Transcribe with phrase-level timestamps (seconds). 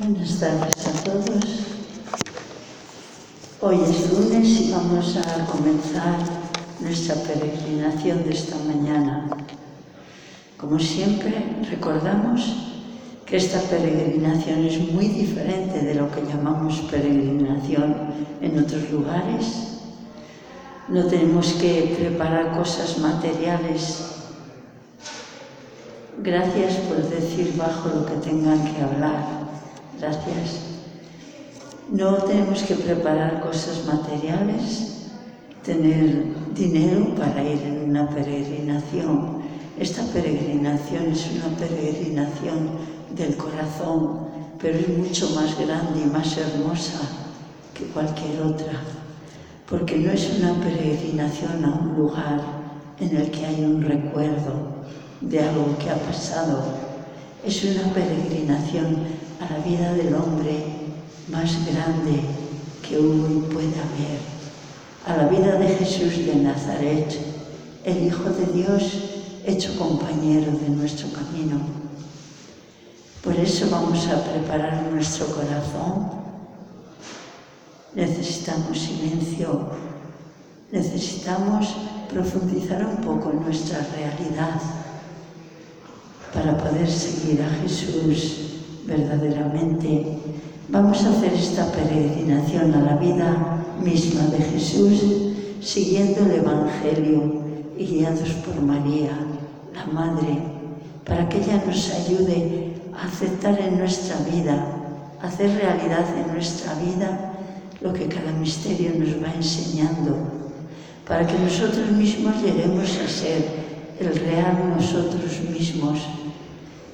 [0.00, 1.44] Buenas tardes a todos.
[3.60, 6.16] Hoy es lunes y vamos a comenzar
[6.80, 9.28] nuestra peregrinación de esta mañana.
[10.56, 12.40] Como siempre, recordamos
[13.26, 17.94] que esta peregrinación es muy diferente de lo que llamamos peregrinación
[18.40, 19.78] en otros lugares.
[20.88, 24.06] No tenemos que preparar cosas materiales.
[26.22, 29.41] Gracias por decir bajo lo que tengan que hablar
[30.02, 30.62] gracias.
[31.92, 35.10] No tenemos que preparar cosas materiales,
[35.64, 39.42] tener dinero para ir en una peregrinación.
[39.78, 42.70] Esta peregrinación es una peregrinación
[43.14, 44.26] del corazón,
[44.60, 47.00] pero es mucho más grande y más hermosa
[47.74, 48.72] que cualquier otra,
[49.68, 52.40] porque no es una peregrinación a un lugar
[52.98, 54.82] en el que hay un recuerdo
[55.20, 56.62] de algo que ha pasado,
[57.44, 60.64] es una peregrinación a la vida del hombre
[61.28, 62.20] más grande
[62.86, 64.20] que hubo y pueda haber,
[65.04, 67.18] a la vida de Jesús de Nazaret,
[67.84, 68.82] el Hijo de Dios
[69.44, 71.60] hecho compañero de nuestro camino.
[73.24, 76.22] Por eso vamos a preparar nuestro corazón.
[77.94, 79.70] Necesitamos silencio,
[80.70, 81.74] necesitamos
[82.08, 84.60] profundizar un poco en nuestra realidad
[86.32, 88.52] para poder seguir a Jesús
[88.86, 90.04] verdaderamente
[90.68, 95.00] vamos a hacer esta peregrinación a la vida misma de Jesús,
[95.60, 97.42] siguiendo el Evangelio
[97.76, 99.10] y guiados por María,
[99.74, 100.38] la Madre,
[101.04, 104.66] para que ella nos ayude a aceptar en nuestra vida,
[105.20, 107.34] a hacer realidad en nuestra vida
[107.80, 110.16] lo que cada misterio nos va enseñando,
[111.06, 113.62] para que nosotros mismos lleguemos a ser
[113.98, 115.98] el real nosotros mismos,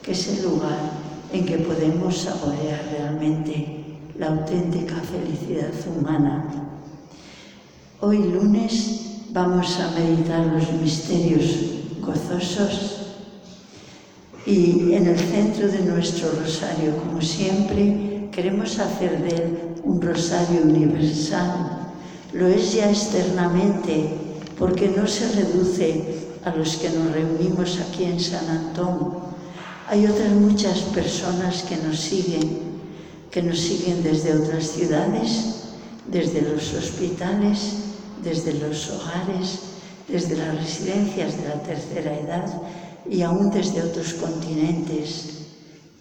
[0.02, 0.97] que es el lugar
[1.32, 3.84] en que podemos saborear realmente
[4.18, 6.44] la auténtica felicidad humana.
[8.00, 9.00] Hoy lunes
[9.30, 11.44] vamos a meditar los misterios
[12.00, 12.98] gozosos
[14.46, 20.62] y en el centro de nuestro rosario, como siempre, queremos hacer de él un rosario
[20.62, 21.90] universal.
[22.32, 24.08] Lo es ya externamente
[24.58, 26.04] porque no se reduce
[26.44, 29.27] a los que nos reunimos aquí en San Antón,
[29.90, 32.58] Hay otras muchas personas que nos siguen,
[33.30, 35.62] que nos siguen desde otras ciudades,
[36.06, 37.72] desde los hospitales,
[38.22, 39.60] desde los hogares,
[40.06, 42.62] desde las residencias de la tercera edad
[43.08, 45.46] y aún desde otros continentes.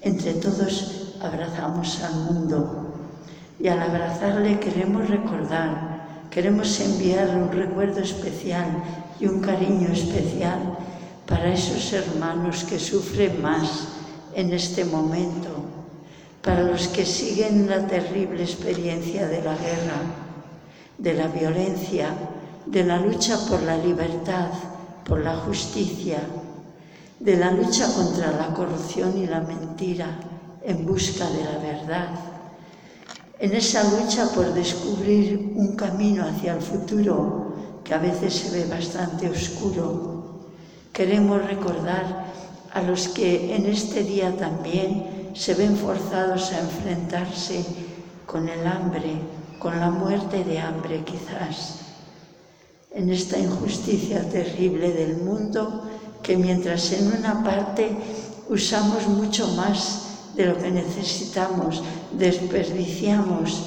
[0.02, 2.94] Entre todos abrazamos al mundo
[3.58, 8.84] y al abrazarle queremos recordar, queremos enviarle un recuerdo especial
[9.18, 10.78] y un cariño especial
[11.28, 13.90] para esos hermanos que sufren más
[14.34, 15.50] en este momento,
[16.42, 20.00] para los que siguen la terrible experiencia de la guerra,
[20.98, 22.10] de la violencia,
[22.66, 24.48] de la lucha por la libertad,
[25.06, 26.20] por la justicia,
[27.20, 30.18] de la lucha contra la corrupción y la mentira
[30.64, 32.10] en busca de la verdad,
[33.40, 38.66] en esa lucha por descubrir un camino hacia el futuro que a veces se ve
[38.66, 40.17] bastante oscuro
[40.98, 42.26] Queremos recordar
[42.74, 47.64] a los que en este día también se ven forzados a enfrentarse
[48.26, 49.14] con el hambre,
[49.60, 51.82] con la muerte de hambre quizás,
[52.90, 55.84] en esta injusticia terrible del mundo
[56.24, 57.96] que mientras en una parte
[58.50, 61.84] usamos mucho más de lo que necesitamos,
[62.14, 63.66] desperdiciamos,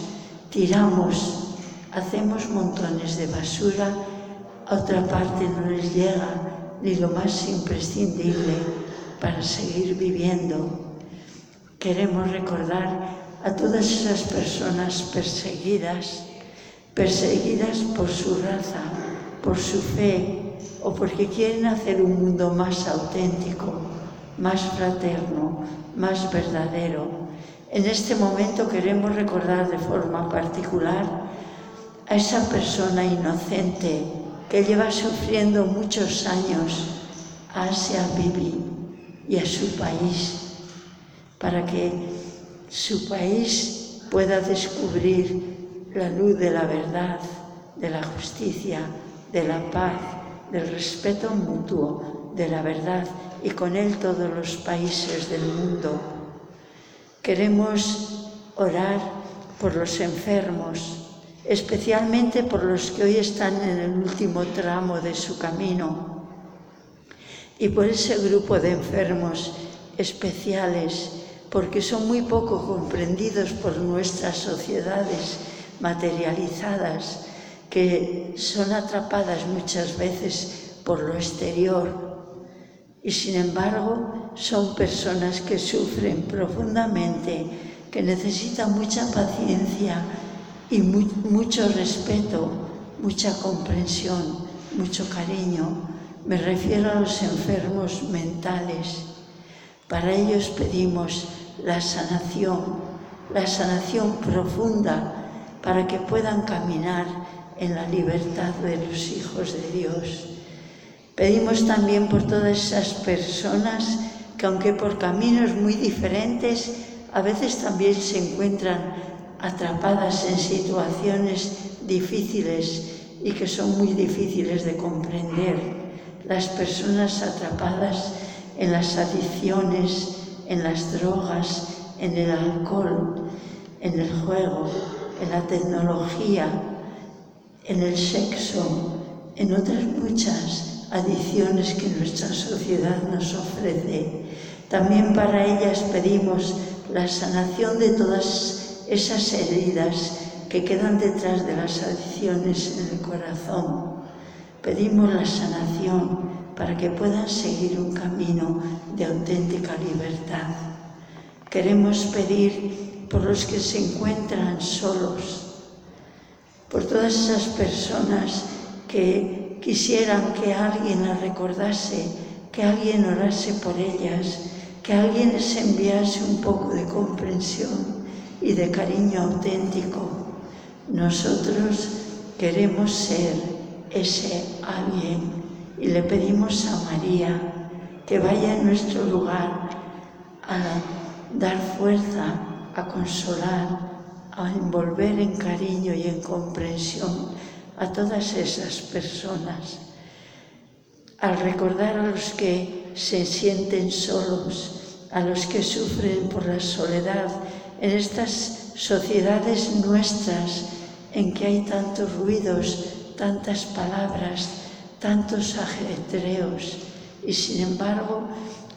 [0.50, 1.54] tiramos,
[1.92, 3.94] hacemos montones de basura,
[4.66, 8.54] a otra parte no les llega ni lo más imprescindible
[9.20, 10.96] para seguir viviendo.
[11.78, 16.24] Queremos recordar a todas esas personas perseguidas,
[16.94, 18.82] perseguidas por su raza,
[19.42, 20.40] por su fe
[20.82, 23.72] o porque quieren hacer un mundo más auténtico,
[24.38, 25.64] más fraterno,
[25.96, 27.08] más verdadero.
[27.70, 31.06] En este momento queremos recordar de forma particular
[32.08, 34.02] a esa persona inocente
[34.50, 36.88] que lleva sufriendo muchos años
[37.54, 38.54] a Asia Bibi
[39.28, 40.56] y a su país,
[41.38, 41.92] para que
[42.68, 47.20] su país pueda descubrir la luz de la verdad,
[47.76, 48.80] de la justicia,
[49.32, 50.00] de la paz,
[50.50, 53.06] del respeto mutuo, de la verdad
[53.44, 56.00] y con él todos los países del mundo.
[57.22, 58.98] Queremos orar
[59.60, 60.99] por los enfermos,
[61.44, 66.26] especialmente por los que hoy están en el último tramo de su camino
[67.58, 69.52] y por ese grupo de enfermos
[69.98, 71.10] especiales,
[71.50, 75.38] porque son muy poco comprendidos por nuestras sociedades
[75.80, 77.26] materializadas,
[77.68, 82.10] que son atrapadas muchas veces por lo exterior
[83.02, 87.46] y sin embargo son personas que sufren profundamente,
[87.90, 90.02] que necesitan mucha paciencia,
[90.70, 92.50] y muy, mucho respeto,
[93.02, 94.38] mucha comprensión,
[94.76, 95.88] mucho cariño.
[96.24, 99.04] Me refiero a los enfermos mentales.
[99.88, 101.28] Para ellos pedimos
[101.64, 102.76] la sanación,
[103.34, 105.16] la sanación profunda,
[105.62, 107.06] para que puedan caminar
[107.58, 110.26] en la libertad de los hijos de Dios.
[111.14, 113.98] Pedimos también por todas esas personas
[114.38, 116.76] que aunque por caminos muy diferentes,
[117.12, 118.94] a veces también se encuentran
[119.42, 121.52] atrapadas en situaciones
[121.86, 125.58] difíciles y que son muy difíciles de comprender.
[126.26, 128.12] Las personas atrapadas
[128.58, 130.16] en las adicciones,
[130.46, 133.30] en las drogas, en el alcohol,
[133.80, 134.70] en el juego,
[135.20, 136.48] en la tecnología,
[137.64, 139.00] en el sexo,
[139.36, 144.24] en otras muchas adicciones que nuestra sociedad nos ofrece.
[144.68, 146.54] También para ellas pedimos
[146.92, 148.59] la sanación de todas
[148.90, 154.02] esas heridas que quedan detrás de las adicciones en el corazón.
[154.62, 156.18] Pedimos la sanación
[156.56, 158.60] para que puedan seguir un camino
[158.96, 160.50] de auténtica libertad.
[161.48, 165.54] Queremos pedir por los que se encuentran solos,
[166.68, 168.44] por todas esas personas
[168.88, 172.06] que quisieran que alguien las recordase,
[172.50, 174.50] que alguien orase por ellas,
[174.82, 177.99] que alguien les enviase un poco de comprensión
[178.40, 180.08] y de cariño auténtico.
[180.88, 181.88] Nosotros
[182.38, 183.34] queremos ser
[183.90, 185.32] ese alguien
[185.78, 187.40] y le pedimos a María
[188.06, 189.70] que vaya en nuestro lugar
[190.48, 190.58] a
[191.38, 192.34] dar fuerza,
[192.74, 193.90] a consolar,
[194.32, 197.28] a envolver en cariño y en comprensión
[197.76, 199.78] a todas esas personas.
[201.18, 207.28] Al recordar a los que se sienten solos, a los que sufren por la soledad
[207.80, 210.68] en estas sociedades nuestras
[211.14, 212.84] en que hay tantos ruidos,
[213.16, 214.48] tantas palabras,
[215.00, 216.76] tantos ajetreos
[217.26, 218.22] y sin embargo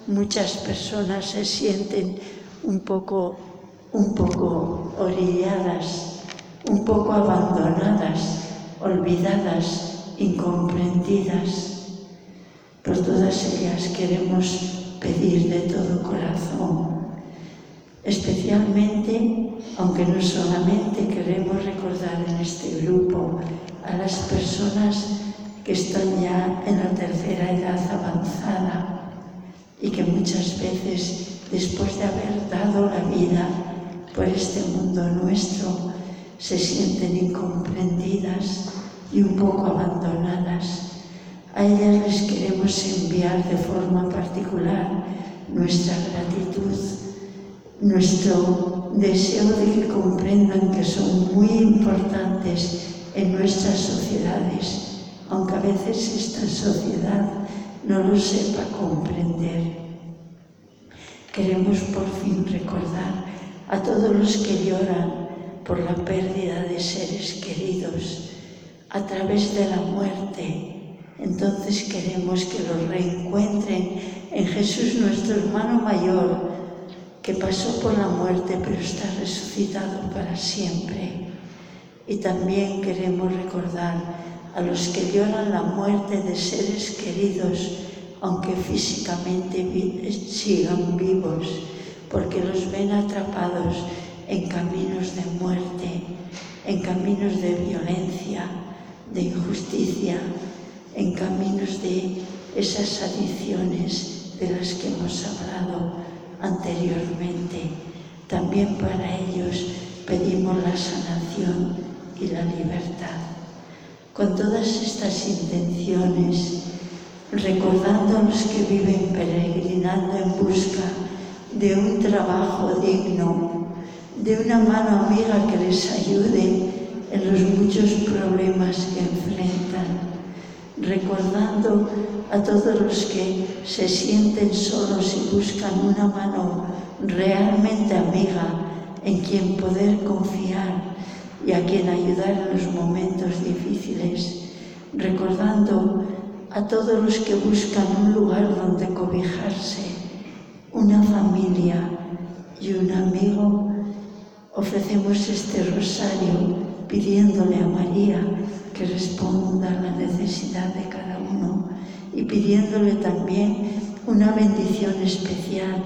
[0.08, 2.18] muchas personas se sienten
[2.64, 3.36] un poco,
[3.92, 6.22] un poco orilladas,
[6.70, 8.40] un poco abandonadas,
[8.82, 11.72] olvidadas, incomprendidas.
[12.84, 16.93] Por todas ellas queremos pedir de todo corazón
[18.04, 23.40] especialmente, aunque no solamente queremos recordar en este grupo
[23.84, 25.22] a las personas
[25.64, 29.12] que están ya en la tercera edad avanzada
[29.82, 33.48] y que muchas veces, después de haber dado la vida
[34.14, 35.94] por este mundo nuestro,
[36.38, 38.70] se sienten incomprendidas
[39.14, 40.92] y un poco abandonadas.
[41.56, 45.06] A ellas les queremos enviar de forma particular
[45.48, 47.03] nuestra gratitud
[47.84, 56.16] nuestro deseo de que comprendan que son muy importantes en nuestras sociedades, aunque a veces
[56.16, 57.30] esta sociedad
[57.86, 59.84] no lo sepa comprender.
[61.34, 63.26] Queremos por fin recordar
[63.68, 65.28] a todos los que lloran
[65.66, 68.30] por la pérdida de seres queridos
[68.92, 71.00] a través de la muerte.
[71.20, 74.00] Entonces queremos que los reencuentren
[74.32, 76.63] en Jesús nuestro hermano mayor,
[77.24, 81.32] que pasó por la muerte pero está resucitado para siempre.
[82.06, 83.96] Y también queremos recordar
[84.54, 87.80] a los que lloran la muerte de seres queridos,
[88.20, 91.48] aunque físicamente eh, sigan vivos,
[92.12, 93.78] porque los ven atrapados
[94.28, 96.04] en caminos de muerte,
[96.66, 98.50] en caminos de violencia,
[99.14, 100.18] de injusticia,
[100.94, 102.22] en caminos de
[102.56, 106.04] esas adicciones de las que hemos hablado
[106.44, 107.72] anteriormente.
[108.28, 109.66] También para ellos
[110.06, 111.78] pedimos la sanación
[112.20, 113.18] y la libertad.
[114.14, 116.64] Con todas estas intenciones,
[117.32, 120.84] recordando a los que viven peregrinando en busca
[121.54, 123.68] de un trabajo digno,
[124.18, 126.70] de una mano amiga que les ayude
[127.12, 130.13] en los muchos problemas que enfrentan
[130.78, 131.90] recordando
[132.32, 136.66] a todos los que se sienten solos y buscan una mano
[137.06, 138.46] realmente amiga
[139.04, 140.96] en quien poder confiar
[141.46, 144.50] y a quien ayudar en los momentos difíciles,
[144.94, 146.06] recordando
[146.52, 149.84] a todos los que buscan un lugar donde cobijarse,
[150.72, 151.90] una familia
[152.62, 153.72] y un amigo,
[154.56, 158.22] ofrecemos este rosario pidiéndole a María
[158.76, 161.68] que responda a la necesidad de cada uno
[162.14, 163.72] y pidiéndole también
[164.06, 165.82] una bendición especial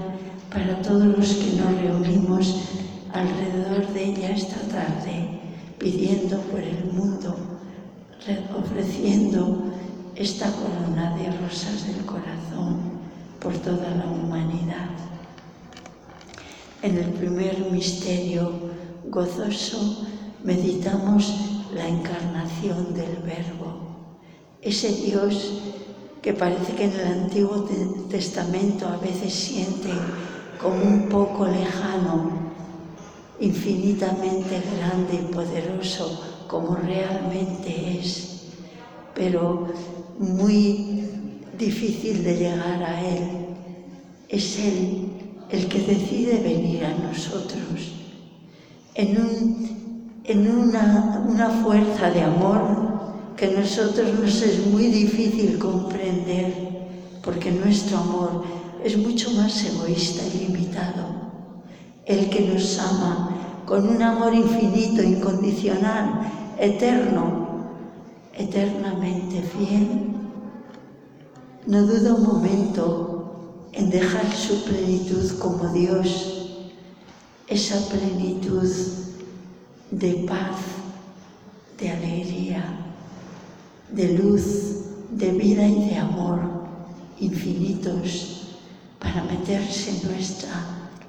[0.52, 2.56] para todos los que nos reunimos
[3.14, 5.40] alrededor de ella esta tarde,
[5.78, 7.34] pidiendo por el mundo,
[8.54, 9.62] ofreciendo
[10.14, 12.80] esta corona de rosas del corazón
[13.40, 14.90] por toda la humanidad.
[16.82, 18.52] En el primer misterio
[19.08, 20.06] gozoso
[20.48, 21.30] meditamos
[21.74, 23.68] la encarnación del Verbo,
[24.62, 25.60] ese Dios
[26.22, 27.68] que parece que en el Antiguo
[28.08, 29.90] Testamento a veces siente
[30.58, 32.30] como un poco lejano,
[33.40, 38.46] infinitamente grande y poderoso como realmente es,
[39.14, 39.68] pero
[40.18, 41.04] muy
[41.58, 43.28] difícil de llegar a Él.
[44.30, 45.10] Es Él
[45.50, 47.92] el que decide venir a nosotros
[48.94, 49.87] en un
[50.28, 52.60] en una, una fuerza de amor
[53.34, 56.52] que a nosotros nos es muy difícil comprender,
[57.24, 58.44] porque nuestro amor
[58.84, 61.06] es mucho más egoísta y limitado.
[62.04, 63.30] El que nos ama
[63.64, 67.48] con un amor infinito, incondicional, eterno,
[68.34, 70.12] eternamente fiel,
[71.66, 76.64] no duda un momento en dejar su plenitud como Dios,
[77.46, 78.68] esa plenitud
[79.90, 80.56] de paz,
[81.78, 82.64] de alegría,
[83.90, 84.44] de luz,
[85.10, 86.40] de vida y de amor
[87.20, 88.56] infinitos
[88.98, 90.50] para meterse en nuestra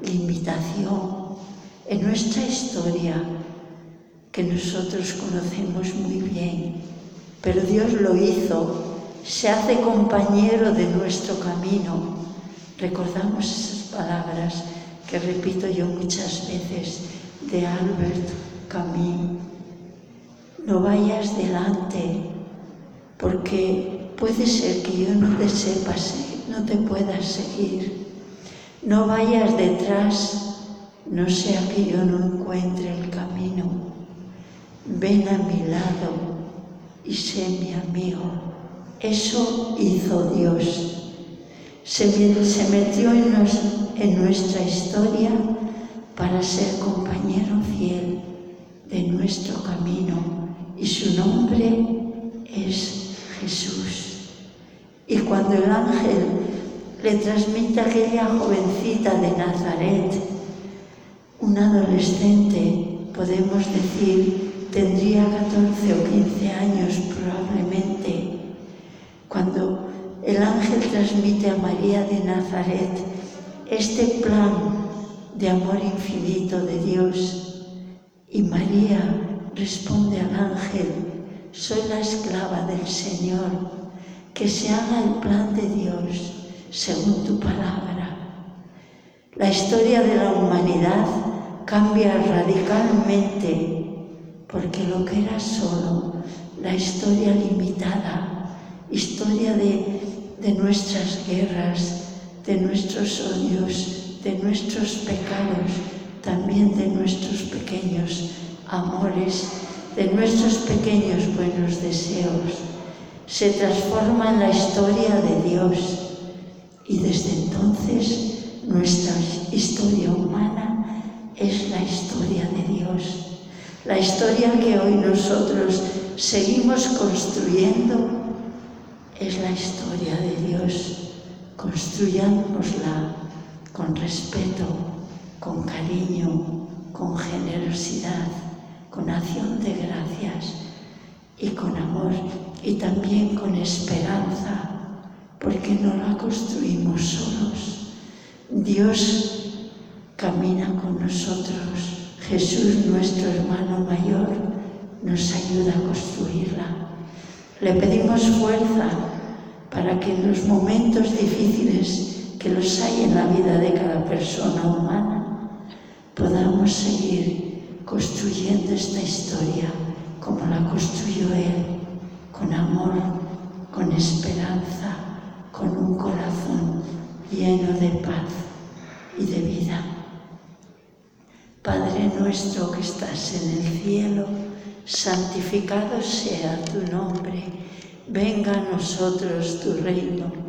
[0.02, 1.36] limitación,
[1.88, 3.22] en nuestra historia
[4.32, 6.82] que nosotros conocemos muy bien.
[7.42, 12.18] Pero Dios lo hizo, se hace compañero de nuestro camino.
[12.78, 14.64] Recordamos esas palabras
[15.10, 17.02] que repito yo muchas veces
[17.52, 19.40] de Albert camín.
[20.66, 22.22] No vayas delante,
[23.18, 25.96] porque puede ser que yo no te sepa,
[26.48, 28.08] no te pueda seguir.
[28.84, 30.60] No vayas detrás,
[31.10, 33.66] no sea que yo no encuentre el camino.
[34.86, 36.12] Ven a mi lado
[37.04, 38.32] y sé mi amigo.
[39.00, 41.14] Eso hizo Dios.
[41.84, 43.60] Se, se metió en, nos,
[43.96, 45.32] en nuestra historia
[46.16, 48.09] para ser compañero fiel
[48.90, 50.18] de nuestro camino
[50.78, 51.86] y su nombre
[52.54, 54.30] es Jesús.
[55.08, 56.26] Y cuando el ángel
[57.04, 60.12] le transmite a aquella jovencita de Nazaret,
[61.40, 68.40] un adolescente, podemos decir, tendría 14 o 15 años probablemente,
[69.28, 69.88] cuando
[70.24, 72.90] el ángel transmite a María de Nazaret
[73.70, 74.54] este plan
[75.36, 77.59] de amor infinito de Dios,
[78.32, 85.56] Y María responde al ángel, soy la esclava del Señor, que se haga el plan
[85.56, 86.34] de Dios
[86.70, 88.18] según tu palabra.
[89.36, 93.80] La historia de la humanidad cambia radicalmente
[94.48, 96.22] porque lo que era solo,
[96.62, 98.56] la historia limitada,
[98.92, 102.14] historia de, de nuestras guerras,
[102.46, 105.99] de nuestros odios, de nuestros pecados,
[106.30, 108.30] también de nuestros pequeños
[108.68, 109.48] amores,
[109.96, 112.54] de nuestros pequeños buenos deseos.
[113.26, 115.78] Se transforma en la historia de Dios
[116.88, 119.16] y desde entonces nuestra
[119.52, 121.04] historia humana
[121.36, 123.02] es la historia de Dios,
[123.86, 125.82] la historia que hoy nosotros
[126.16, 128.08] seguimos construyendo
[129.20, 130.96] es la historia de Dios.
[131.56, 133.16] Construyámosla
[133.74, 134.89] con respeto,
[135.40, 138.28] con cariño, con generosidad,
[138.90, 140.56] con acción de gracias
[141.38, 142.12] y con amor
[142.64, 144.70] y también con esperanza,
[145.40, 147.94] porque no la construimos solos.
[148.50, 149.62] Dios
[150.16, 152.10] camina con nosotros.
[152.28, 154.28] Jesús, nuestro hermano mayor,
[155.02, 156.66] nos ayuda a construirla.
[157.62, 158.90] Le pedimos fuerza
[159.72, 164.62] para que en los momentos difíciles que los hay en la vida de cada persona
[164.64, 165.19] humana,
[166.20, 169.72] podamos seguir construyendo esta historia
[170.20, 171.80] como la construyó Él,
[172.34, 172.94] con amor,
[173.74, 174.98] con esperanza,
[175.54, 176.84] con un corazón
[177.32, 178.30] lleno de paz
[179.18, 179.82] y de vida.
[181.64, 184.28] Padre nuestro que estás en el cielo,
[184.84, 187.46] santificado sea tu nombre,
[188.10, 190.49] venga a nosotros tu reino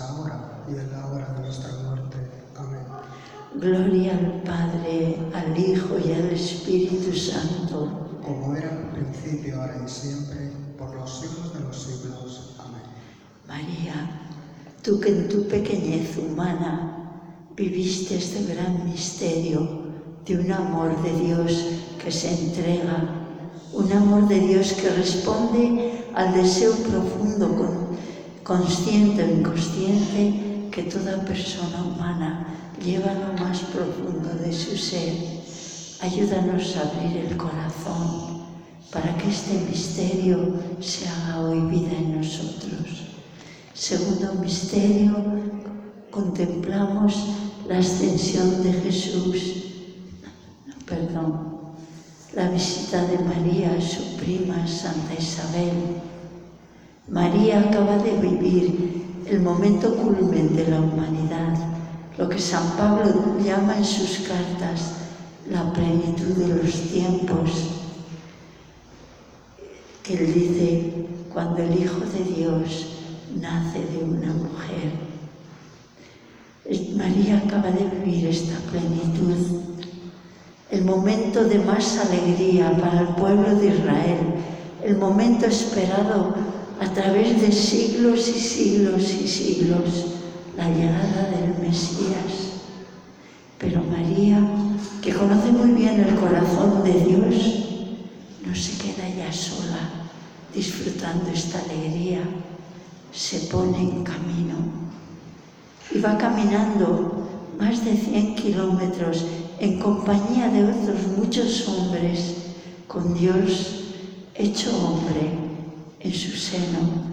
[0.00, 2.18] ahora y en la hora de nuestra muerte.
[2.56, 2.86] Amén.
[3.54, 7.88] Gloria al Padre, al Hijo y al Espíritu Santo.
[8.20, 12.54] Como era en el principio, ahora y siempre, por los siglos de los siglos.
[12.58, 12.82] Amén.
[13.44, 14.08] María,
[14.82, 16.88] tú que en tu pequeñez humana
[17.48, 19.68] viviste este gran misterio
[20.24, 21.66] de un amor de Dios
[21.98, 23.10] que se entrega,
[23.72, 25.74] un amor de Dios que responde
[26.12, 27.81] al deseo profundo, con-
[28.52, 32.44] consciente o inconsciente que toda persona humana
[32.84, 35.14] lleva lo más profundo de su ser.
[36.00, 38.42] Ayúdanos a abrir el corazón
[38.92, 43.08] para que este misterio se haga hoy vida en nosotros.
[43.72, 45.16] Segundo misterio,
[46.10, 47.14] contemplamos
[47.66, 49.38] la ascensión de Jesús,
[50.84, 51.72] perdón,
[52.34, 56.02] la visita de María a su prima Santa Isabel,
[57.08, 61.58] María acaba de vivir el momento culmen de la humanidad,
[62.16, 64.94] lo que San Pablo llama en sus cartas
[65.50, 67.50] la plenitud de los tiempos,
[70.04, 72.86] que él dice, cuando el Hijo de Dios
[73.40, 74.92] nace de una mujer.
[76.96, 79.60] María acaba de vivir esta plenitud,
[80.70, 84.18] el momento de más alegría para el pueblo de Israel,
[84.84, 86.34] el momento esperado
[86.82, 90.06] a través de siglos y siglos y siglos
[90.56, 92.58] la llegada del Mesías.
[93.56, 94.40] Pero María,
[95.00, 97.34] que conoce muy bien el corazón de Dios,
[98.44, 100.08] no se queda ya sola
[100.52, 102.20] disfrutando esta alegría,
[103.12, 104.56] se pone en camino
[105.94, 107.28] y va caminando
[107.60, 109.24] más de 100 kilómetros
[109.60, 112.38] en compañía de otros muchos hombres,
[112.88, 113.84] con Dios
[114.34, 115.51] hecho hombre
[116.02, 117.12] en su seno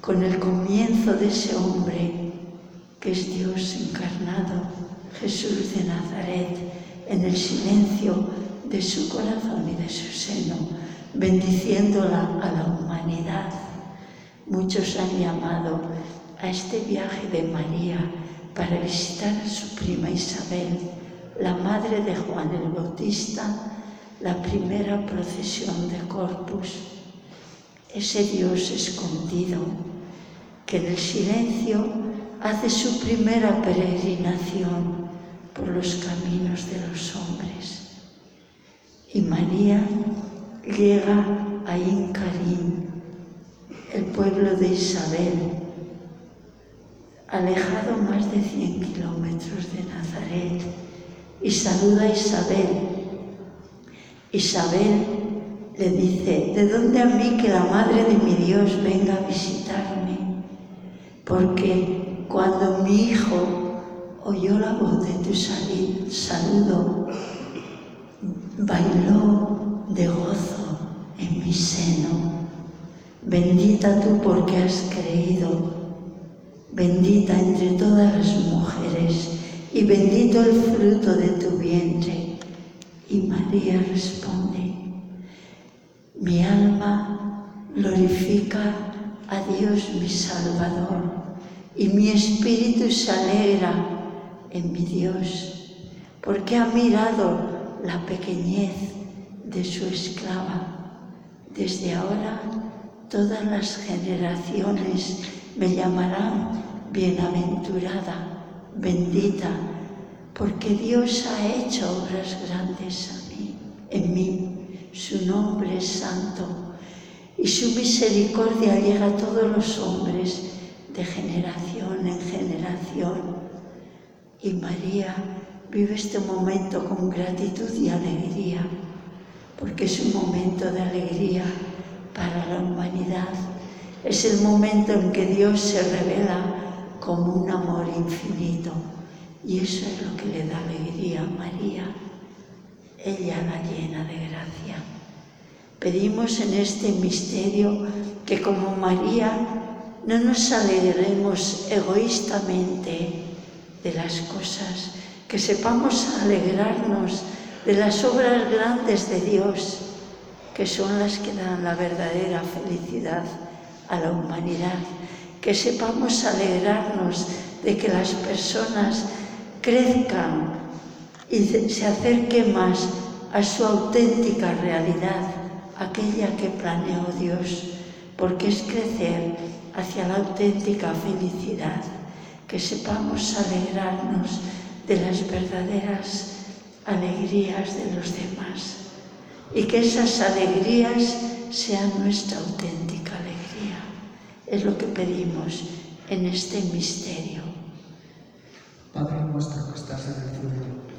[0.00, 2.32] con el comienzo de ese hombre
[3.00, 4.62] que es Dios encarnado,
[5.20, 6.56] Jesús de Nazaret,
[7.08, 8.26] en el silencio
[8.64, 10.56] de su corazón y de su seno,
[11.14, 13.52] bendiciéndola a la humanidad.
[14.46, 15.80] Muchos han llamado
[16.40, 17.98] a este viaje de María
[18.54, 20.78] para visitar a su prima Isabel,
[21.40, 23.44] la madre de Juan el Bautista,
[24.20, 26.97] la primera procesión de Corpus
[27.94, 29.60] ese Dios escondido
[30.66, 31.84] que en el silencio
[32.42, 35.08] hace su primera peregrinación
[35.54, 37.88] por los caminos de los hombres.
[39.12, 39.82] Y María
[40.64, 41.24] llega
[41.66, 42.88] a Incarín,
[43.94, 45.52] el pueblo de Isabel,
[47.28, 50.62] alejado más de 100 kilómetros de Nazaret,
[51.40, 52.68] y saluda a Isabel.
[54.30, 55.27] Isabel
[55.78, 60.18] le dice, ¿de dónde a mí que la madre de mi Dios venga a visitarme?
[61.24, 63.82] Porque cuando mi hijo
[64.24, 67.06] oyó la voz de tu saludo,
[68.58, 70.78] bailó de gozo
[71.16, 72.48] en mi seno.
[73.22, 75.74] Bendita tú porque has creído,
[76.72, 79.38] bendita entre todas las mujeres,
[79.72, 82.38] y bendito el fruto de tu vientre.
[83.08, 84.87] Y María responde,
[86.20, 88.74] mi alma glorifica
[89.28, 91.02] a Dios mi Salvador,
[91.76, 93.72] y mi espíritu se alegra
[94.50, 95.74] en mi Dios,
[96.20, 98.74] porque ha mirado la pequeñez
[99.44, 101.06] de su esclava.
[101.54, 102.40] Desde ahora
[103.08, 105.20] todas las generaciones
[105.56, 109.50] me llamarán bienaventurada, bendita,
[110.34, 113.56] porque Dios ha hecho obras grandes a mí,
[113.90, 114.57] en mí.
[114.92, 116.46] su nombre es santo
[117.36, 120.42] y su misericordia llega a todos los hombres
[120.92, 123.36] de generación en generación.
[124.42, 125.14] Y María
[125.70, 128.66] vive este momento con gratitud y alegría,
[129.58, 131.44] porque es un momento de alegría
[132.14, 133.28] para la humanidad.
[134.04, 138.72] Es el momento en que Dios se revela como un amor infinito.
[139.44, 141.84] Y eso es lo que le da alegría a María
[143.04, 144.82] ella la llena de gracia.
[145.78, 147.86] Pedimos en este misterio
[148.26, 149.30] que como María
[150.06, 153.24] no nos alegremos egoístamente
[153.82, 154.92] de las cosas,
[155.28, 157.22] que sepamos alegrarnos
[157.64, 159.78] de las obras grandes de Dios,
[160.54, 163.22] que son las que dan la verdadera felicidad
[163.88, 164.78] a la humanidad,
[165.40, 167.26] que sepamos alegrarnos
[167.62, 169.04] de que las personas
[169.60, 170.67] crezcan
[171.30, 172.88] e se acerque máis
[173.36, 175.28] a súa auténtica realidad,
[175.76, 177.76] aquella que planeou Dios,
[178.16, 179.36] porque es crecer
[179.76, 181.84] hacia la auténtica felicidad,
[182.48, 184.40] que sepamos alegrarnos
[184.88, 186.48] de las verdaderas
[186.88, 188.88] alegrías de los demás
[189.52, 191.12] y que esas alegrías
[191.52, 193.80] sean nuestra auténtica alegría.
[194.46, 195.68] Es lo que pedimos
[196.08, 197.42] en este misterio.
[198.94, 200.77] Padre nuestro que estás en el cielo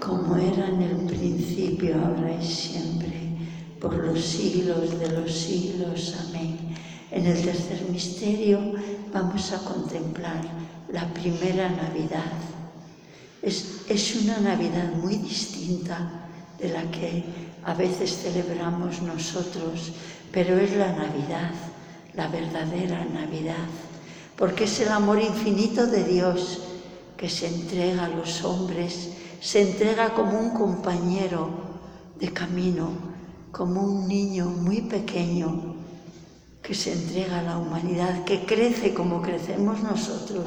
[0.00, 3.36] Como era en el principio, ahora y siempre,
[3.78, 6.16] por los siglos de los siglos.
[6.26, 6.74] Amén.
[7.10, 8.72] En el tercer misterio
[9.12, 10.40] vamos a contemplar
[10.90, 12.32] la primera Navidad.
[13.42, 17.24] Es, es, una Navidad muy distinta de la que
[17.64, 19.92] a veces celebramos nosotros,
[20.32, 21.50] pero es la Navidad,
[22.14, 23.66] la verdadera Navidad,
[24.36, 26.60] porque es el amor infinito de Dios
[27.16, 29.10] que se entrega a los hombres,
[29.40, 31.48] se entrega como un compañero
[32.18, 32.90] de camino,
[33.50, 35.76] como un niño muy pequeño
[36.62, 40.46] que se entrega a la humanidad, que crece como crecemos nosotros,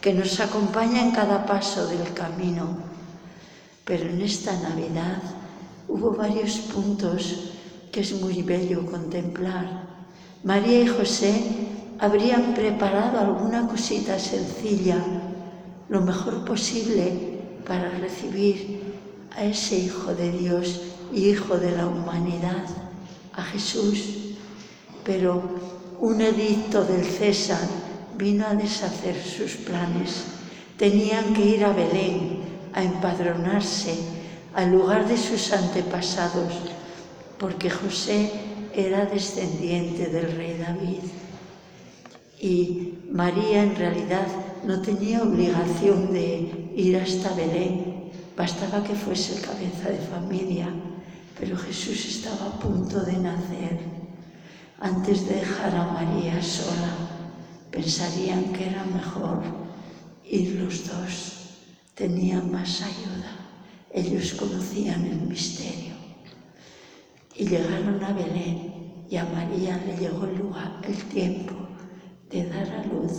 [0.00, 2.76] que nos acompaña en cada paso del camino.
[3.84, 5.22] Pero en esta Navidad
[5.88, 7.52] hubo varios puntos
[7.92, 9.94] que es muy bello contemplar.
[10.42, 11.40] María y José
[12.00, 14.98] habrían preparado alguna cosita sencilla,
[15.88, 17.33] lo mejor posible,
[17.66, 18.80] para recibir
[19.36, 22.64] a ese Hijo de Dios y Hijo de la humanidad,
[23.32, 24.24] a Jesús
[25.04, 25.42] pero
[26.00, 27.60] un edicto del César
[28.16, 30.24] vino a deshacer sus planes.
[30.78, 32.40] Tenían que ir a Belén
[32.72, 33.94] a empadronarse
[34.54, 36.52] al lugar de sus antepasados,
[37.38, 38.30] porque José
[38.74, 41.02] era descendiente del rey David.
[42.40, 44.26] Y María en realidad
[44.64, 50.68] no tenía obligación de ir hasta Belén, bastaba que fuese cabeza de familia,
[51.38, 53.78] pero Jesús estaba a punto de nacer.
[54.80, 56.92] Antes de dejar a María sola,
[57.70, 59.42] pensarían que era mejor
[60.24, 61.40] ir los dos.
[61.94, 63.32] Tenían más ayuda,
[63.92, 65.94] ellos conocían el misterio.
[67.36, 71.54] Y llegaron a Belén y a María le llegó el, lugar, el tiempo
[72.30, 73.12] de dar a luz.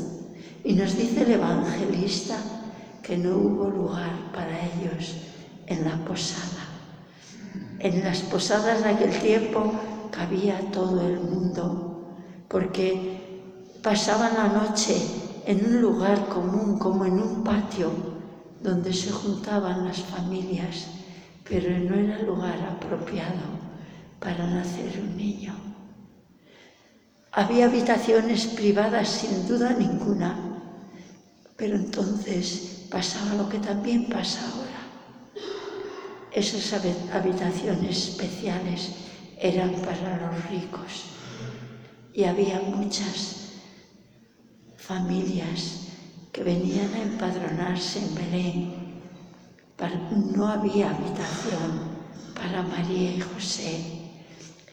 [0.64, 2.38] Y nos dice el evangelista,
[3.06, 5.16] que no hubo lugar para ellos
[5.68, 6.66] en la posada.
[7.80, 9.76] En las posadas de aquel tiempo
[10.10, 12.98] cabía todo el mundo, porque
[13.84, 14.96] pasaban la noche
[15.46, 17.94] en un lugar común, como en un patio,
[18.60, 20.90] donde se juntaban las familias,
[21.48, 23.60] pero no era lugar apropiado
[24.20, 25.54] para nacer un niño.
[27.32, 30.40] Había habitaciones privadas sin duda ninguna,
[31.56, 34.66] pero entonces pasaba lo que también pasa ahora.
[36.32, 36.74] Esas
[37.14, 38.92] habitaciones especiales
[39.40, 41.06] eran para los ricos
[42.14, 43.52] y había muchas
[44.78, 45.88] familias
[46.32, 48.86] que venían a empadronarse en Belén.
[50.36, 51.96] No había habitación
[52.34, 53.80] para María y José.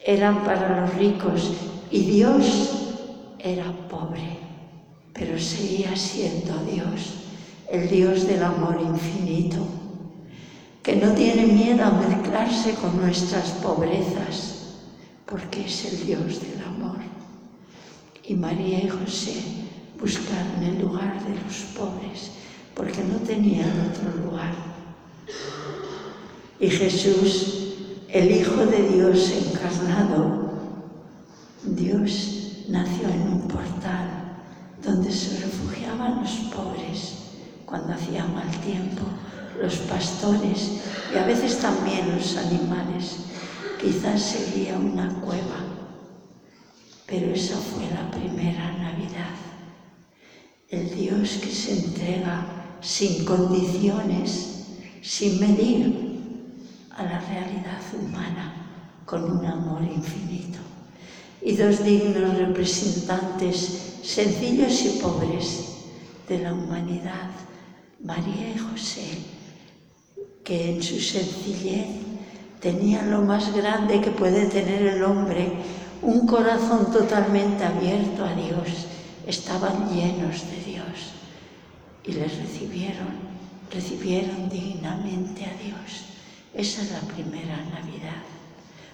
[0.05, 1.53] Eran para los ricos
[1.91, 2.83] y Dios
[3.39, 4.39] era pobre,
[5.13, 7.22] pero seguía siendo Dios
[7.73, 9.67] el Dios del amor infinito,
[10.83, 14.75] que no tiene miedo a mezclarse con nuestras pobrezas,
[15.25, 16.99] porque es el Dios del amor.
[18.25, 19.43] Y María y José
[19.99, 22.33] buscaron el lugar de los pobres,
[22.75, 24.53] porque no tenían otro lugar.
[26.61, 27.75] Y Jesús,
[28.11, 30.53] el Hijo de Dios encarnado,
[31.65, 32.42] Dios
[37.73, 39.01] cuando hacía mal tiempo,
[39.59, 43.17] los pastores y a veces también los animales.
[43.81, 45.65] Quizás sería una cueva,
[47.07, 49.37] pero esa fue la primera Navidad.
[50.69, 54.67] El Dios que se entrega sin condiciones,
[55.01, 60.59] sin medir a la realidad humana con un amor infinito.
[61.41, 65.69] Y dos dignos representantes, sencillos y pobres,
[66.29, 67.31] de la humanidad
[68.03, 69.19] María y José,
[70.43, 71.87] que en su sencillez
[72.61, 75.53] tenían lo más grande que puede tener el hombre,
[76.03, 78.87] un corazón totalmente abierto a Dios,
[79.25, 81.13] estaban llenos de Dios
[82.05, 83.15] y les recibieron,
[83.73, 86.07] recibieron dignamente a Dios.
[86.55, 88.23] Esa es la primera Navidad.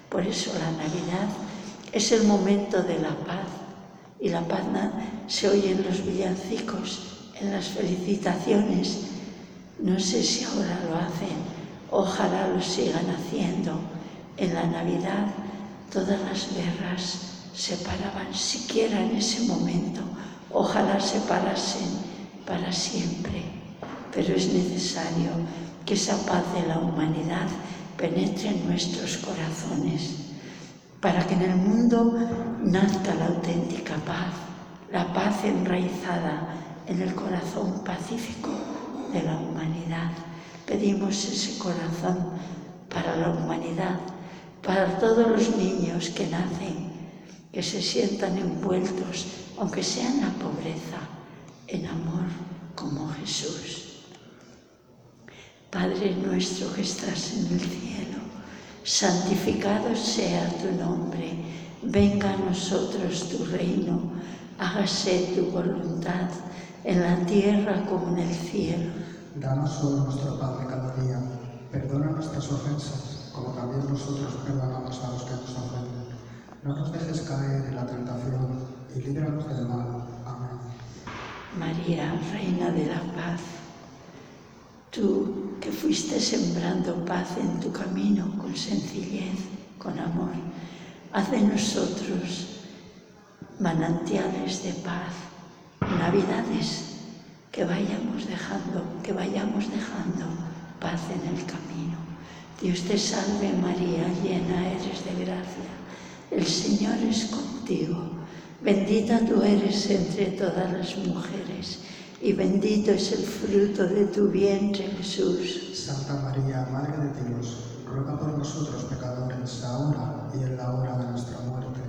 [0.07, 1.29] Por eso la Navidad
[1.91, 3.47] es el momento de la paz
[4.19, 4.65] y la paz
[5.27, 7.08] se oye en los villancicos
[7.41, 9.05] en las felicitaciones.
[9.81, 11.37] No sé si ahora lo hacen,
[11.91, 13.79] ojalá lo sigan haciendo.
[14.37, 15.27] En la Navidad
[15.91, 17.19] todas las guerras
[17.53, 20.01] se paraban, siquiera en ese momento.
[20.51, 21.89] Ojalá se parasen
[22.45, 23.43] para siempre.
[24.13, 25.29] Pero es necesario
[25.85, 27.47] que esa paz de la humanidad
[27.97, 30.15] penetre en nuestros corazones,
[31.01, 32.15] para que en el mundo
[32.63, 34.33] nazca la auténtica paz,
[34.91, 36.47] la paz enraizada
[36.87, 38.49] en el corazón pacífico
[39.13, 40.11] de la humanidad.
[40.65, 42.29] Pedimos ese corazón
[42.89, 43.99] para la humanidad,
[44.63, 46.91] para todos los niños que nacen,
[47.51, 49.25] que se sientan envueltos,
[49.57, 50.99] aunque sea en la pobreza,
[51.67, 52.25] en amor
[52.75, 53.85] como Jesús.
[55.71, 58.19] Padre nuestro que estás en el cielo,
[58.83, 61.33] santificado sea tu nombre,
[61.83, 64.11] venga a nosotros tu reino,
[64.57, 66.29] hágase tu voluntad
[66.83, 68.91] en la tierra como en el cielo.
[69.35, 71.19] Danos hoy nuestro pan de cada día.
[71.71, 76.09] Perdona nuestras ofensas, como también nosotros perdonamos a los que nos ofenden.
[76.63, 78.59] No nos dejes caer en la tentación
[78.95, 80.03] y líbranos del mal.
[80.25, 80.59] Amén.
[81.57, 83.41] María, Reina de la Paz,
[84.89, 89.39] tú que fuiste sembrando paz en tu camino con sencillez,
[89.77, 90.31] con amor,
[91.13, 92.63] haz de nosotros
[93.59, 95.28] manantiales de paz
[95.97, 96.89] navidades
[97.51, 100.25] que vayamos dejando, que vayamos dejando
[100.79, 101.97] paz en el camino.
[102.61, 105.71] Dios te salve María, llena eres de gracia,
[106.31, 107.97] el Señor es contigo,
[108.61, 111.79] bendita tú eres entre todas las mujeres
[112.21, 115.71] y bendito es el fruto de tu vientre, Jesús.
[115.73, 121.11] Santa María, Madre de Dios, ruega por nosotros pecadores, ahora y en la hora de
[121.11, 121.88] nuestra muerte.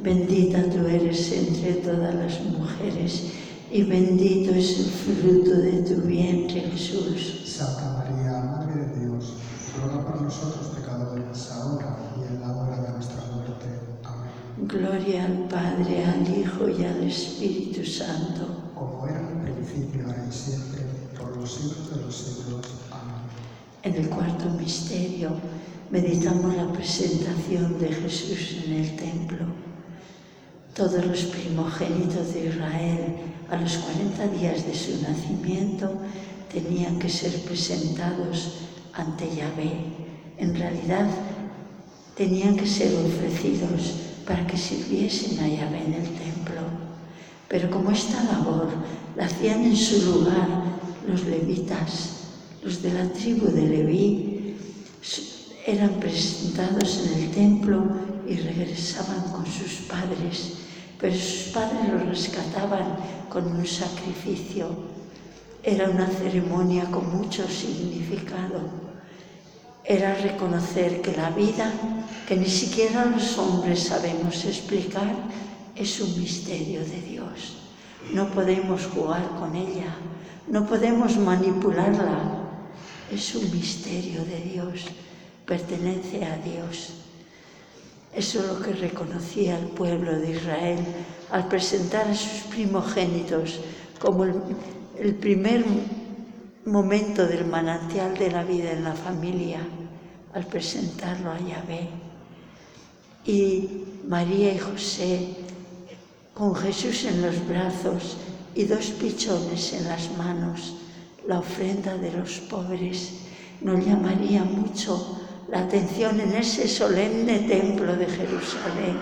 [0.00, 3.32] Bendita tú eres entre todas las mujeres,
[3.70, 7.42] y bendito es el fruto de tu vientre, Jesús.
[7.46, 9.32] Santa María, Madre de Dios,
[9.74, 13.66] ruega por nosotros pecadores, ahora y en la hora de nuestra muerte.
[14.04, 14.68] Amén.
[14.68, 18.70] Gloria al Padre, al Hijo y al Espíritu Santo.
[18.74, 20.82] Como era en el principio, ahora y siempre,
[21.18, 22.66] por los siglos de los siglos.
[22.90, 23.16] Amén.
[23.82, 25.30] En el cuarto misterio
[25.90, 29.46] meditamos la presentación de Jesús en el templo
[30.76, 33.16] todos los primogénitos de Israel
[33.50, 35.90] a los 40 días de su nacimiento
[36.52, 38.58] tenían que ser presentados
[38.92, 39.72] ante Yahvé.
[40.36, 41.06] En realidad
[42.14, 43.94] tenían que ser ofrecidos
[44.26, 46.60] para que sirviesen a Yahvé en el templo.
[47.48, 48.68] Pero como esta labor
[49.16, 50.48] la hacían en su lugar
[51.08, 52.10] los levitas,
[52.62, 54.56] los de la tribu de Leví,
[55.66, 57.82] eran presentados en el templo
[58.28, 60.65] y regresaban con sus padres
[60.98, 62.96] pero sus padres lo rescataban
[63.28, 64.68] con un sacrificio.
[65.62, 68.86] Era una ceremonia con mucho significado.
[69.84, 71.70] Era reconocer que la vida,
[72.26, 75.14] que ni siquiera los hombres sabemos explicar,
[75.74, 77.58] es un misterio de Dios.
[78.12, 79.94] No podemos jugar con ella,
[80.48, 82.42] no podemos manipularla.
[83.12, 84.86] Es un misterio de Dios,
[85.44, 87.05] pertenece a Dios.
[88.16, 90.78] Eso es lo que reconocía el pueblo de Israel
[91.30, 93.60] al presentar a sus primogénitos
[94.00, 94.32] como el,
[94.98, 95.62] el primer
[96.64, 99.60] momento del manantial de la vida en la familia,
[100.32, 101.90] al presentarlo a Yahvé.
[103.26, 105.36] Y María y José
[106.32, 108.16] con Jesús en los brazos
[108.54, 110.74] y dos pichones en las manos,
[111.28, 113.12] la ofrenda de los pobres,
[113.60, 118.96] nos llamaría mucho la atención en ese solemne templo de Jerusalén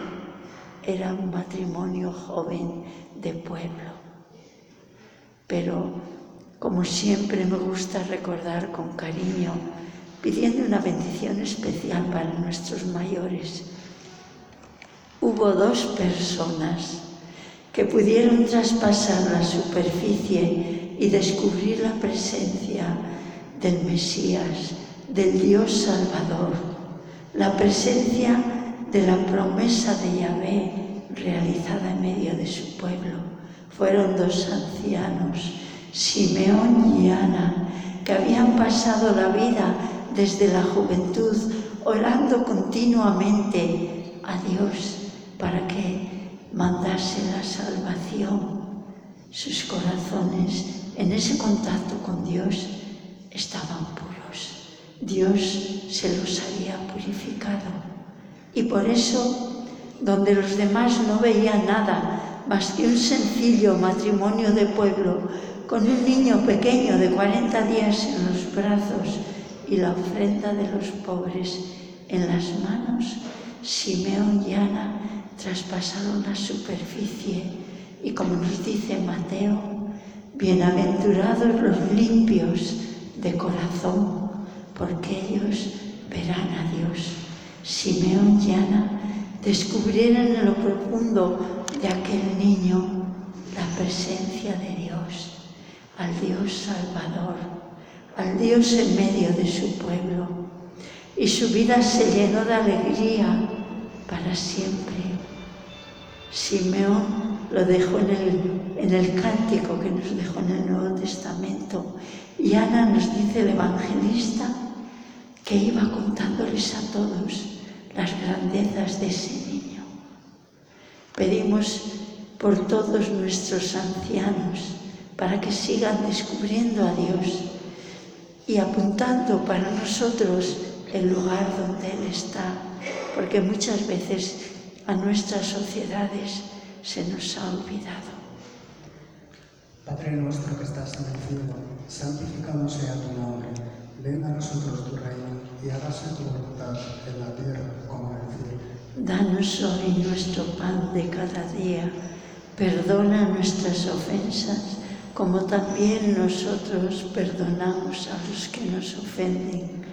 [0.83, 2.85] era un matrimonio joven
[3.17, 3.95] de pueblo.
[5.47, 5.93] Pero,
[6.59, 9.53] como siempre, me gusta recordar con cariño,
[10.21, 13.65] pidiendo una bendición especial para nuestros mayores.
[15.21, 17.01] Hubo dos personas
[17.73, 22.85] que pudieron traspasar la superficie y descubrir la presencia
[23.61, 26.53] del Mesías del Dios Salvador,
[27.35, 28.37] la presencia
[28.91, 30.73] de la promesa de Yahvé
[31.15, 33.19] realizada en medio de su pueblo.
[33.77, 35.55] Fueron dos ancianos,
[35.93, 37.69] Simeón y Ana,
[38.05, 39.75] que habían pasado la vida
[40.15, 41.37] desde la juventud
[41.85, 48.63] orando continuamente a Dios para que mandase la salvación.
[49.31, 52.67] Sus corazones en ese contacto con Dios
[53.31, 54.14] estaban puros.
[55.01, 57.71] Dios se los había purificado.
[58.55, 59.67] Y por eso,
[60.01, 65.29] donde los demás no veían nada más que un sencillo matrimonio de pueblo,
[65.67, 69.19] con un niño pequeño de 40 días en los brazos
[69.69, 71.59] y la ofrenda de los pobres
[72.09, 73.17] en las manos,
[73.63, 75.01] Simeón y Ana
[75.43, 77.45] traspasaron la superficie
[78.03, 79.59] y como nos dice Mateo,
[80.35, 82.75] bienaventurados los limpios
[83.17, 84.24] de corazón
[84.77, 85.71] porque ellos
[86.11, 87.09] verán a Dios.
[87.63, 89.01] Simeón y Ana
[89.43, 93.05] descubrieron en lo profundo de aquel niño
[93.55, 95.39] la presencia de Dios,
[95.97, 97.37] al Dios Salvador,
[98.17, 100.29] al Dios en medio de su pueblo.
[101.17, 103.49] Y su vida se llenó de alegría
[104.09, 104.95] para siempre.
[106.33, 111.95] Simeón lo dejo en el, en el cántico que nos dejó en el Nuevo Testamento.
[112.37, 114.49] Y Ana nos dice el evangelista
[115.45, 117.61] que iba contándoles a todos
[117.95, 119.85] las grandezas de ese niño.
[121.15, 121.83] Pedimos
[122.39, 124.75] por todos nuestros ancianos
[125.17, 127.45] para que sigan descubriendo a Dios
[128.49, 130.57] y apuntando para nosotros
[130.93, 132.53] el lugar donde Él está,
[133.15, 134.39] porque muchas veces
[134.89, 136.54] a nuestras sociedades
[136.85, 138.13] se nos ha olvidado.
[139.87, 141.55] Padre nuestro que estás en el cielo,
[141.89, 143.49] santificado sea tu nombre.
[144.03, 146.77] Venga a nosotros tu reino y hágase tu voluntad
[147.09, 148.63] en la tierra como en el cielo.
[148.99, 151.91] Danos hoy nuestro pan de cada día.
[152.57, 154.77] Perdona nuestras ofensas
[155.15, 159.85] como también nosotros perdonamos a los que nos ofenden.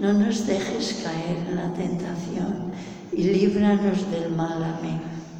[0.00, 2.72] No nos dejes caer en la tentación
[3.12, 4.62] y líbranos del mal.
[4.62, 5.17] Amén.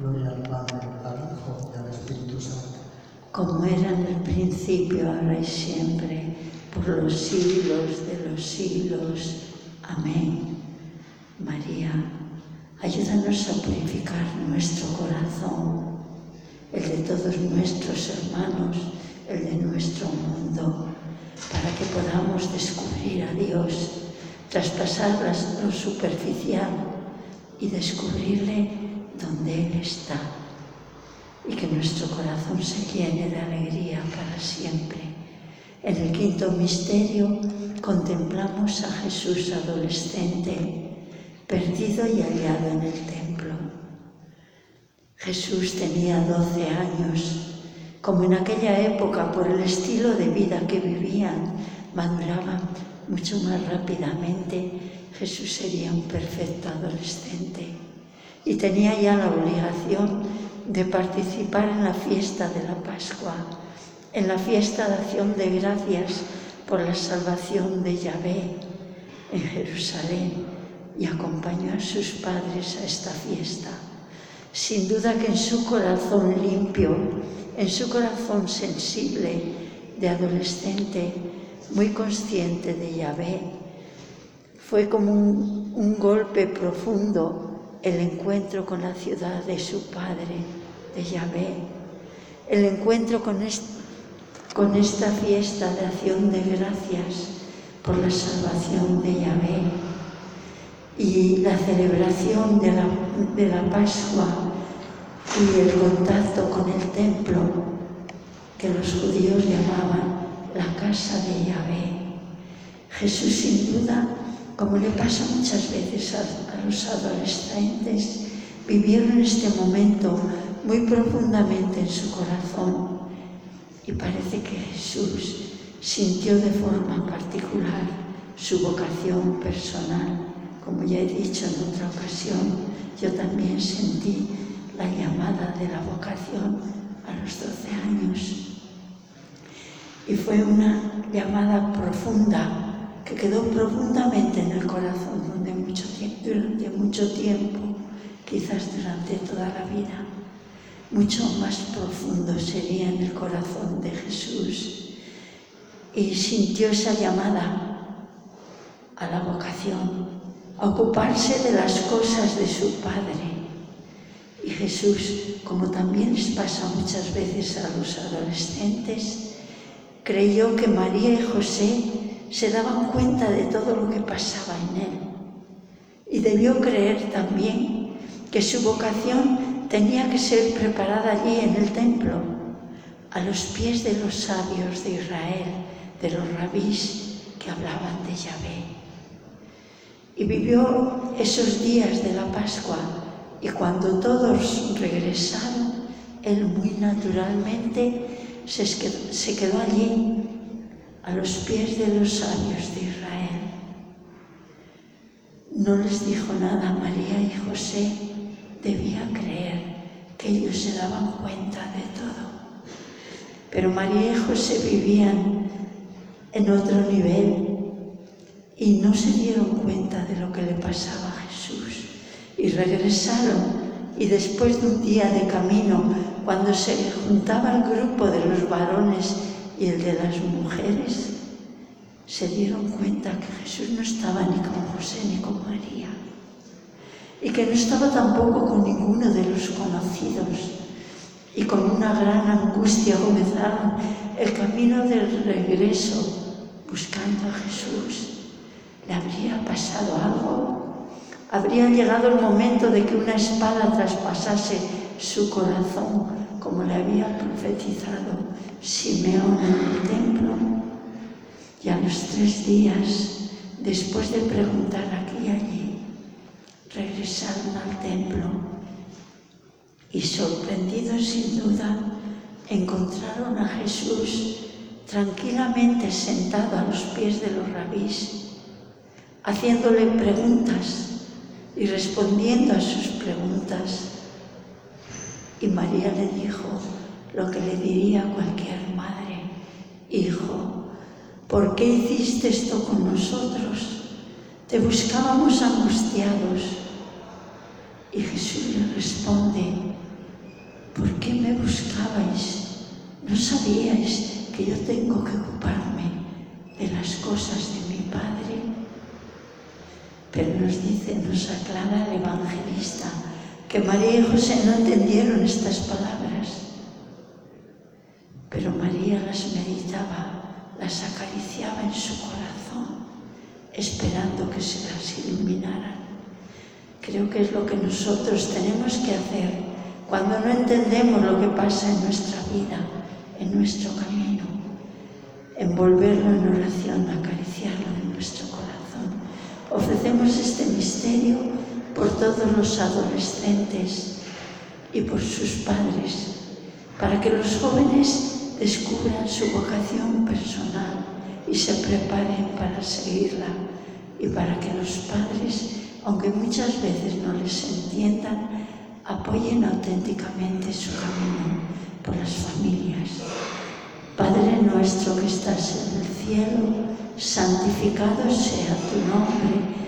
[0.00, 2.78] Gloria al Padre, al Hijo y al Espíritu Santo.
[3.32, 6.36] Como era en el principio, ahora y siempre,
[6.72, 9.34] por los siglos de los siglos.
[9.82, 10.56] Amén.
[11.40, 11.90] María,
[12.80, 15.98] ayúdanos a purificar nuestro corazón,
[16.72, 18.76] el de todos nuestros hermanos,
[19.28, 20.86] el de nuestro mundo,
[21.50, 24.02] para que podamos descubrir a Dios,
[24.48, 25.18] traspasar
[25.64, 26.70] lo superficial
[27.58, 28.88] y descubrirle
[29.20, 30.18] donde Él está
[31.48, 34.98] y que nuestro corazón se llene de alegría para siempre.
[35.82, 37.40] En el quinto misterio
[37.80, 41.06] contemplamos a Jesús adolescente,
[41.46, 43.54] perdido y hallado en el templo.
[45.16, 47.54] Jesús tenía 12 años,
[48.02, 51.54] como en aquella época por el estilo de vida que vivían,
[51.94, 52.60] maduraban
[53.08, 54.70] mucho más rápidamente,
[55.18, 57.87] Jesús sería un perfecto adolescente
[58.44, 60.22] y tenía ya la obligación
[60.68, 63.34] de participar en la fiesta de la Pascua,
[64.12, 66.22] en la fiesta de acción de gracias
[66.68, 68.56] por la salvación de Yahvé
[69.32, 70.32] en Jerusalén
[70.98, 73.70] y acompañó a sus padres a esta fiesta.
[74.52, 76.96] Sin duda que en su corazón limpio,
[77.56, 79.40] en su corazón sensible
[79.98, 81.12] de adolescente,
[81.70, 83.40] muy consciente de Yahvé,
[84.58, 87.47] fue como un, un golpe profundo
[87.82, 90.44] el encuentro con la ciudad de su padre,
[90.94, 91.54] de Yahvé,
[92.48, 93.62] el encuentro con, est
[94.54, 97.38] con esta fiesta de acción de gracias
[97.84, 99.62] por la salvación de Yahvé
[100.98, 102.86] y la celebración de la,
[103.36, 104.26] de la Pascua
[105.38, 107.40] y el contacto con el templo
[108.58, 111.98] que los judíos llamaban la casa de Yahvé.
[112.90, 114.08] Jesús sin duda
[114.58, 118.26] como le pasa muchas veces a, a los adolescentes,
[118.66, 120.18] vivieron este momento
[120.64, 122.98] muy profundamente en su corazón
[123.86, 127.82] y parece que Jesús sintió de forma particular
[128.36, 130.26] su vocación personal.
[130.64, 132.56] Como ya he dicho en otra ocasión,
[133.00, 134.28] yo también sentí
[134.76, 136.58] la llamada de la vocación
[137.06, 138.20] a los 12 años.
[140.08, 142.67] Y fue una llamada profunda
[143.08, 147.58] que quedó profundamente en el corazón donde mucho, tiempo, durante mucho tiempo,
[148.28, 150.04] quizás durante toda la vida.
[150.90, 154.90] Mucho más profundo sería en el corazón de Jesús
[155.94, 158.04] y sintió esa llamada
[158.96, 160.08] a la vocación,
[160.58, 163.38] a ocuparse de las cosas de su Padre.
[164.44, 169.36] Y Jesús, como también les pasa muchas veces a los adolescentes,
[170.02, 171.98] creyó que María y José
[172.30, 174.98] se daban cuenta de todo lo que pasaba en él.
[176.10, 177.94] Y debió creer también
[178.30, 182.20] que su vocación tenía que ser preparada allí en el templo,
[183.10, 185.48] a los pies de los sabios de Israel,
[186.00, 188.64] de los rabís que hablaban de Yahvé.
[190.16, 192.78] Y vivió esos días de la Pascua
[193.40, 195.72] y cuando todos regresaron,
[196.22, 198.06] él muy naturalmente
[198.44, 200.17] se quedó, se quedó allí
[201.08, 203.40] a los pies de los sabios de Israel.
[205.56, 207.90] No les dijo nada María y José,
[208.62, 209.62] debía creer
[210.18, 212.28] que ellos se daban cuenta de todo.
[213.50, 215.48] Pero María y José vivían
[216.32, 217.46] en otro nivel
[218.58, 221.86] y no se dieron cuenta de lo que le pasaba a Jesús.
[222.36, 225.84] Y regresaron y después de un día de camino,
[226.26, 231.14] cuando se juntaba el grupo de los varones y el de las mujeres,
[232.06, 235.88] se dieron cuenta que Jesús no estaba ni con José ni con María
[237.20, 240.28] y que no estaba tampoco con ninguno de los conocidos
[241.34, 243.74] y con una gran angustia comenzaron
[244.18, 246.40] el camino del regreso
[246.70, 248.08] buscando a Jesús.
[248.86, 250.86] ¿Le habría pasado algo?
[251.30, 254.58] ¿Habría llegado el momento de que una espada traspasase
[254.98, 258.28] su corazón como le había profetizado
[258.60, 260.34] Simeón en el templo,
[261.62, 263.30] y a los tres días,
[263.60, 265.78] después de preguntar aquí y allí,
[266.74, 268.30] regresaron al templo
[269.92, 271.76] y sorprendidos sin duda,
[272.48, 274.36] encontraron a Jesús
[274.88, 278.28] tranquilamente sentado a los pies de los rabís,
[279.24, 281.02] haciéndole preguntas
[281.56, 283.97] y respondiendo a sus preguntas.
[285.40, 286.48] Y María le dijo
[287.14, 288.98] lo que le diría cualquier madre,
[289.90, 290.66] Hijo,
[291.26, 293.78] ¿por qué hiciste esto con nosotros?
[294.48, 296.42] Te buscábamos angustiados.
[297.92, 299.54] Y Jesús le responde,
[300.76, 302.48] ¿por qué me buscabais?
[303.08, 305.90] ¿No sabíais que yo tengo que ocuparme
[306.58, 308.42] de las cosas de mi Padre?
[310.12, 312.90] Pero nos dice, nos aclara el evangelista,
[313.48, 316.52] que María y José no entendieron estas palabras,
[318.28, 322.84] pero María las meditaba, las acariciaba en su corazón,
[323.54, 325.78] esperando que se las iluminaran.
[326.82, 329.48] Creo que es lo que nosotros tenemos que hacer
[329.88, 332.58] cuando no entendemos lo que pasa en nuestra vida,
[333.18, 334.24] en nuestro camino,
[335.38, 338.48] envolverlo en oración, acariciarlo en nuestro corazón.
[339.50, 341.38] Ofrecemos este misterio
[341.78, 343.98] por todos los adolescentes
[344.72, 346.16] y por sus padres,
[346.78, 350.84] para que los jóvenes descubran su vocación personal
[351.30, 353.26] y se preparen para seguirla
[354.00, 355.50] y para que los padres,
[355.84, 358.46] aunque muchas veces no les entiendan,
[358.84, 361.38] apoyen auténticamente su camino
[361.84, 362.90] por las familias.
[363.96, 366.54] Padre nuestro que estás en el cielo,
[366.96, 369.67] santificado sea tu nombre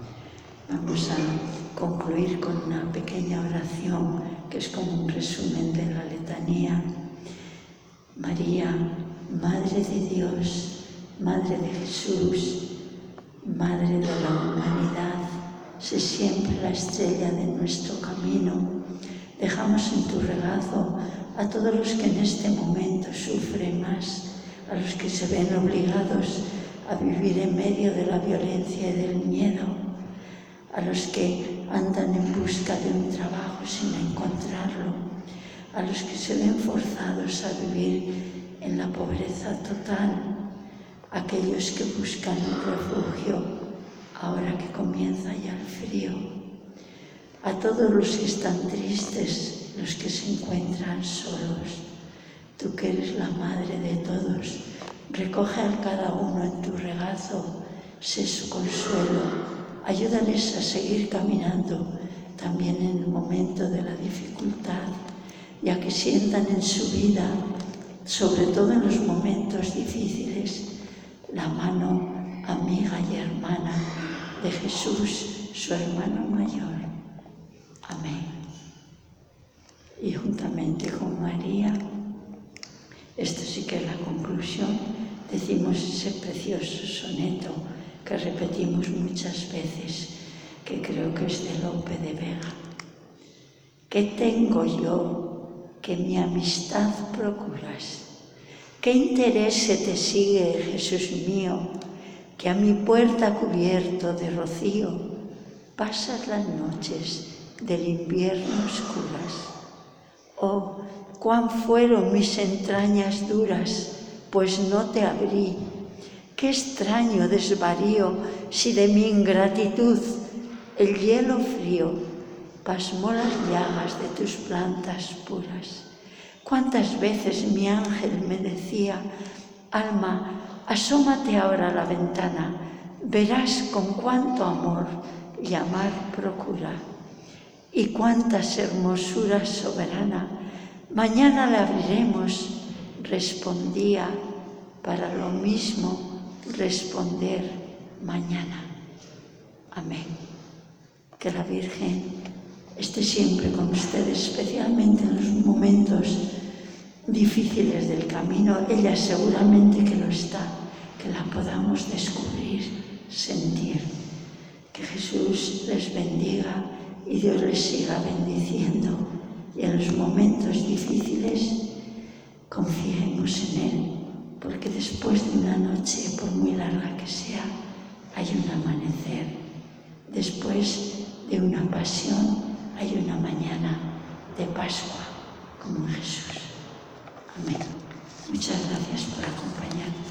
[0.71, 6.81] Vamos a concluir con una pequeña oración que es como un resumen de la letanía.
[8.15, 8.73] María,
[9.41, 10.85] Madre de Dios,
[11.19, 12.69] Madre de Jesús,
[13.45, 15.19] Madre de la humanidad,
[15.77, 18.53] sé siempre la estrella de nuestro camino.
[19.41, 20.97] Dejamos en tu regazo
[21.37, 24.35] a todos los que en este momento sufren más,
[24.71, 26.43] a los que se ven obligados
[26.89, 29.90] a vivir en medio de la violencia y del miedo
[30.73, 34.93] a los que andan en busca de un trabajo sin encontrarlo,
[35.73, 40.15] a los que se ven forzados a vivir en la pobreza total,
[41.11, 43.43] aquellos que buscan un refugio
[44.21, 46.11] ahora que comienza ya el frío,
[47.43, 51.89] a todos los que están tristes, los que se encuentran solos.
[52.57, 54.59] Tú que eres la madre de todos,
[55.09, 57.63] recoge a cada uno en tu regazo,
[57.99, 61.99] sé su consuelo Ayúdales a seguir caminando
[62.37, 64.87] también en el momento de la dificultad
[65.61, 67.29] ya que sientan en su vida,
[68.05, 70.79] sobre todo en los momentos difíciles,
[71.33, 72.11] la mano
[72.47, 73.73] amiga y hermana
[74.43, 76.81] de Jesús, su hermano mayor.
[77.87, 78.25] Amén.
[80.01, 81.73] Y juntamente con María,
[83.15, 84.79] esto sí que es la conclusión,
[85.31, 87.53] decimos ese precioso soneto
[88.05, 90.09] que repetimos muchas veces,
[90.65, 92.53] que creo que es de Lope de Vega.
[93.89, 98.05] ¿Qué tengo yo que mi amistad procuras?
[98.79, 101.59] ¿Qué interés se te sigue, Jesús mío,
[102.37, 104.89] que a mi puerta cubierto de rocío
[105.75, 107.27] pasas las noches
[107.61, 109.33] del invierno oscuras?
[110.37, 110.77] Oh,
[111.19, 113.91] cuán fueron mis entrañas duras,
[114.31, 115.55] pues no te abrí
[116.41, 118.17] Qué extraño desvarío
[118.49, 119.99] si de mi ingratitud
[120.75, 121.93] el hielo frío
[122.63, 125.93] pasmó las llagas de tus plantas puras.
[126.43, 128.99] ¿Cuántas veces mi ángel me decía,
[129.69, 132.57] alma, asómate ahora a la ventana,
[133.03, 134.87] verás con cuánto amor
[135.43, 136.73] llamar procura
[137.71, 140.27] y cuántas hermosuras soberana,
[140.89, 142.63] mañana la abriremos,
[143.03, 144.09] respondía,
[144.81, 146.10] para lo mismo
[146.57, 147.49] responder
[148.03, 148.63] mañana.
[149.71, 150.05] Amén.
[151.19, 152.03] Que la Virgen
[152.77, 156.17] esté siempre con ustedes, especialmente en los momentos
[157.07, 158.65] difíciles del camino.
[158.69, 160.41] Ella seguramente que lo está,
[161.01, 162.63] que la podamos descubrir,
[163.09, 163.81] sentir.
[164.73, 166.65] Que Jesús les bendiga
[167.05, 168.97] y Dios les siga bendiciendo.
[169.55, 171.69] Y en los momentos difíciles
[172.49, 173.90] confiemos en Él
[174.41, 177.45] porque despois de unha noche, por moi larga que sea,
[178.17, 179.37] hai un amanecer.
[180.09, 180.97] Despois
[181.29, 183.77] de unha pasión, hai unha mañana
[184.33, 185.05] de Pascua,
[185.61, 186.57] como en Jesús.
[187.37, 187.61] Amén.
[188.33, 190.10] Muchas gracias por acompañarnos.